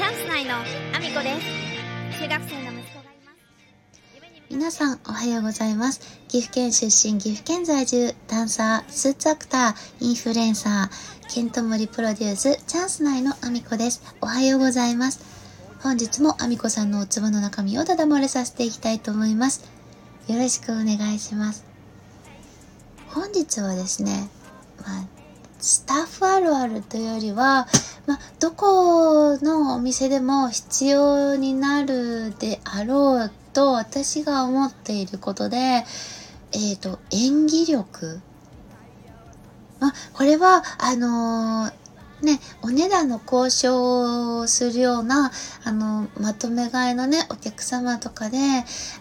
[0.00, 1.38] チャンス内のアミコで
[2.08, 6.00] す中学生の息子がいます皆さんおはようございます。
[6.28, 14.02] 岐阜県出身、岐阜県在住、ダンサー、スーツアクター、インフルエンサー、ケントモリプロデュース、チャンス内のアミコです。
[14.22, 15.20] おはようございます。
[15.82, 19.70] 本日もアミコさんのお粒の中身をダダ漏れさせていきたいと思います。
[20.28, 21.66] よろしくお願いします。
[23.08, 24.30] 本日はですね、
[24.78, 25.19] まあ、
[25.60, 27.68] スタッフあるあるというよりは、
[28.06, 35.84] ま、どこのお店でも必要になるであろうと私が思っていることで、
[36.52, 38.20] えっ、と、演技力。
[39.78, 41.80] まあ、これは、あのー
[42.22, 45.30] ね、お値段の交渉をするような、
[45.64, 48.38] あの、まとめ買いのね、お客様とかで、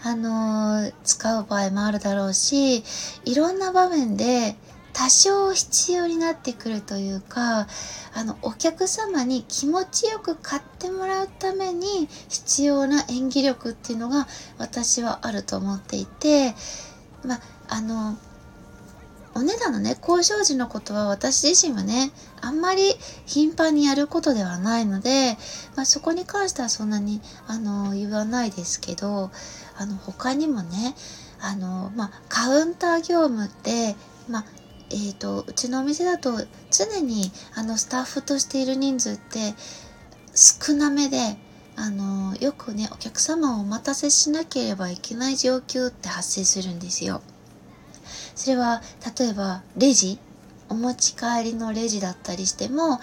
[0.04, 2.84] あの、使う場合もあるだろうし、
[3.26, 4.56] いろんな場面で
[4.94, 7.68] 多少必要になってくるというか、
[8.14, 16.54] あの、お客様に気持ちよく買ってもらうために必要な演技力っていうのが私はあると思っていて、
[17.24, 18.18] まあ、あの、
[19.36, 22.94] お値段のね、交渉時のことは私自身はね、あんまり
[23.26, 25.38] 頻繁にやることではないので、
[25.76, 29.32] まあ、そこに関してはそんなに、あの、言わないですけど、
[29.78, 30.96] あの、他にもね、
[31.40, 33.96] あの、まあ、カウンター業務って、
[34.30, 34.46] まあ、
[34.92, 36.34] えー、と、うちのお店だと
[36.72, 39.54] 常に、あの、スタッフとしている人数って
[40.36, 41.38] 少なめで、
[41.76, 47.22] あの、よくね、お客様をお待たせしなければいけない状況って発生するんですよ。
[48.40, 48.82] それは
[49.20, 50.18] 例えばレジ
[50.70, 53.00] お持ち帰りのレジだったりしても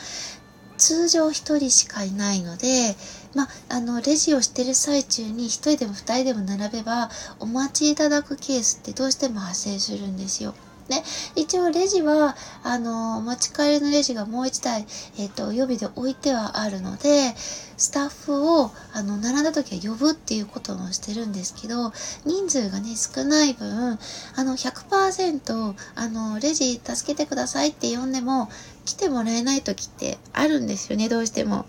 [0.79, 2.97] 通常1人しかいないので、
[3.35, 10.55] まあ、あのレジをしてる最中に1人でも2人でも並べばお待ちいただくケースってどうしても発生するんですよ。
[10.89, 11.03] で
[11.35, 14.87] 一応レジはあの持ち帰りのレジがもう1台、
[15.19, 17.35] えー、と予備で置いてはあるので
[17.77, 21.93] スタッフをあの並んだ時は呼ぶっていうこともしてるんですけど
[22.25, 23.99] 人数がね少ない分
[24.37, 28.49] あの100%あのレジ助けてくださいって呼んでも
[28.85, 31.67] 来てもらえない時ってあるんですよねどうしても。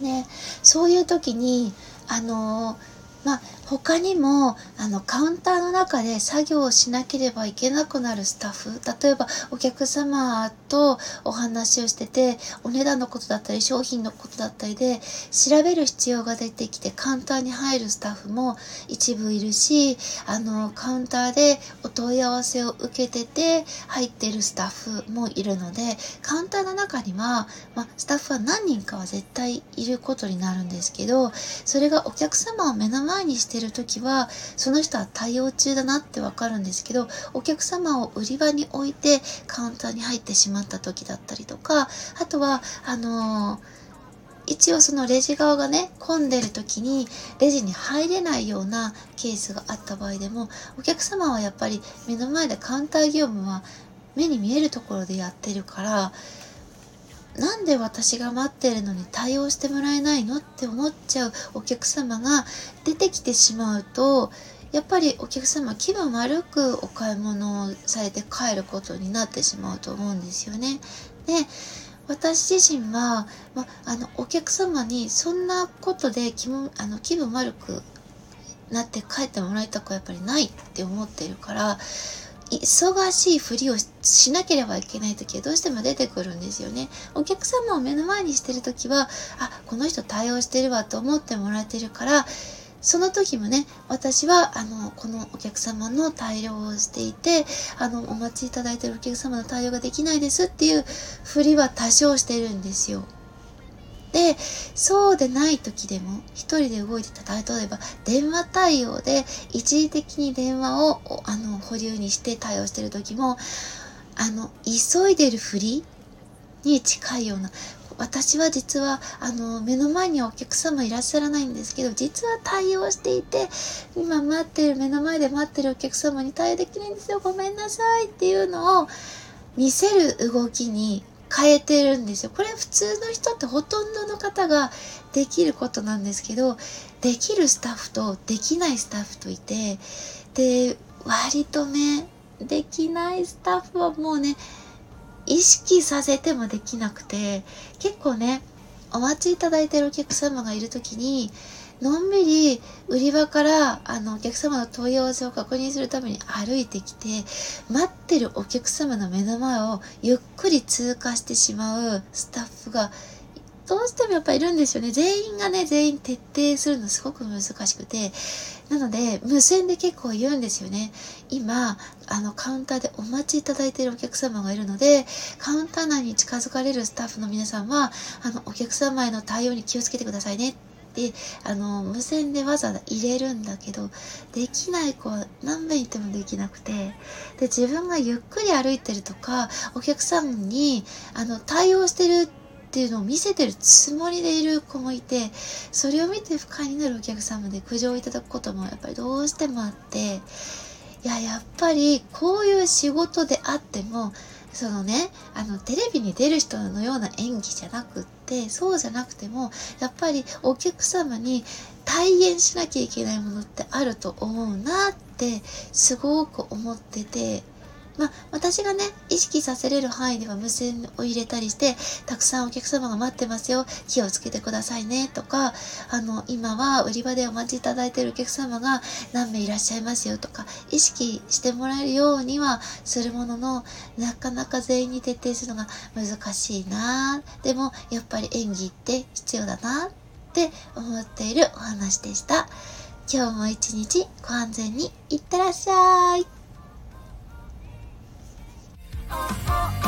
[0.00, 0.26] ね
[0.62, 1.72] そういう時に
[2.08, 2.76] あの
[3.24, 15.00] まあ他にもあのカウンターの中で作業をしなければいけなくなるスタッフ例えばお客様とお話をしててお値段のことだったり商品のことだったりで
[15.30, 18.56] 調べる必要が出てきてカウンターに入るスタッフも
[18.88, 19.96] 一部いるし
[20.26, 21.58] あのカウンターで
[21.94, 25.82] 問い合わせを受けてて入ってるスタッフもいるので
[26.22, 41.88] カウンターの中には、まあ、スタッフは何人かは絶対いることになるんですけどそれがお客様を目の前にしてる時はその人は対応中だなってわかるんですけどお客様を売り場に置いてカウンターに入ってしまった時だったりとか
[42.20, 43.81] あとはあのー
[44.46, 47.06] 一応そのレジ側がね混んでる時に
[47.38, 50.48] レジに入れないようなケースがあった場合でも
[50.78, 53.62] お客様はやっぱり目の前でカウンター業務は
[54.16, 56.12] 目に見えるところでやってるから
[57.38, 62.44] なんで私が待ってるのに対応してもらえないのって思っちゃうお客様が
[62.84, 64.30] 出てきてしまうと
[64.72, 70.80] やっぱりお客様気分悪くお買い物をされて帰ることになってしまうと思うんですよね。
[71.26, 71.34] で
[72.12, 77.82] 私自身は、ま、あのお客様にそんなことで気もあの気分悪く
[78.70, 81.78] なって帰ってもらいたくはやっぱりないって思ってるから
[82.50, 86.88] 忙しいふりをしなければいけない時はどうしても出てくるんですよね。
[87.14, 89.08] お客様を目の前にしてる時は、
[89.38, 92.26] あ、この人対応してるわと思ってもらえてるから、
[92.82, 97.46] その時もね、私は、あの、このお客様の対応をしていて、
[97.78, 100.84] あの、お待ちいただいているお客様の対応ができないですっていう
[101.22, 103.04] ふりは多少してるんですよ。
[104.12, 104.36] で、
[104.74, 113.38] そうでない時でも、一人で動いてた、例えば電話対応で一時的に電話をあの保留にして対応してる時も、
[114.16, 115.84] あの、急いでるふり
[116.64, 117.50] に近いような、
[117.98, 123.48] 私は実はあの目の前にはお客様いらっしゃらないんですけど実は対応していて
[123.96, 128.88] 今待ってる目の前で待ってるお客様に対応できないんですよごめんなさいっていうのを
[129.56, 131.02] 見せる動きに
[131.34, 132.32] 変えてるんですよ。
[132.34, 134.70] これ普通の人ってほとんどの方が
[135.14, 136.56] できることなんですけど
[137.00, 139.78] できるスタッフとできないスタッフといて
[140.34, 142.06] で割とね
[142.40, 144.36] できないスタッフはもうね
[145.26, 147.42] 意識させてもできなくて
[147.78, 148.42] 結構ね
[148.92, 151.30] お待ちいただいてるお客様がいる時に
[151.80, 157.08] のんびり売り場からあのお客様の問い合わせを確認するために歩いてきて
[157.68, 162.92] 待ってるお客様の目の前をゆっくり通過してしまうスタッフが
[163.66, 164.90] どうしてもやっぱいるんですよね。
[164.90, 168.12] 全員がね、全員徹底するのすごく難しくて。
[168.68, 170.92] なので、無線で結構言うんですよね。
[171.28, 171.78] 今、
[172.08, 175.06] あの、カウンターでお待ちいただいているお客様がいるので、
[175.38, 177.92] カウンター内に近づかれるスタッフの皆さんは、
[178.22, 180.54] あの、お客様への対応に気をつけてくださいね
[180.94, 181.12] で
[181.44, 183.88] あの無線でわざわざ入れるんだけど
[184.32, 186.72] できない子は何べん言ってもできなくて
[187.38, 190.84] で自分がゆっくり歩いてるとかお客さんに
[191.14, 192.28] あの対応してる
[192.72, 195.28] っていうのを見せてるつもりでいる子もいて
[195.72, 199.98] それを見て不快になるお客様で苦情をいただくこともやっぱりどうしてもあって
[201.04, 204.14] いややっぱりこういう仕事であっても
[204.54, 211.44] そのねあのテレビに出る人のような演技じゃなくってそうじゃなくてもやっぱりお客様に
[211.84, 217.42] 体現しなきゃいけないものってあると思うなってすごく思ってて
[217.98, 225.52] まあ、私がね、意識させれる範囲では無線を入れたりして、たくさんお客様が待ってますよ、気をつけてくださいね、とか、
[225.90, 233.64] あの、今は売り場でお待ちいただいているお客様が何名いらっしゃいますよとか、意識してもらえるようにはするものの、
[233.98, 239.90] なかなか全員に徹底するのが難しいなでも、やっぱり演技って必要だなっ
[240.32, 242.48] て思っているお話でした。
[243.12, 246.41] 今日も一日ご安全にいってらっしゃい。
[249.12, 249.72] oh, oh.
[249.76, 249.81] oh.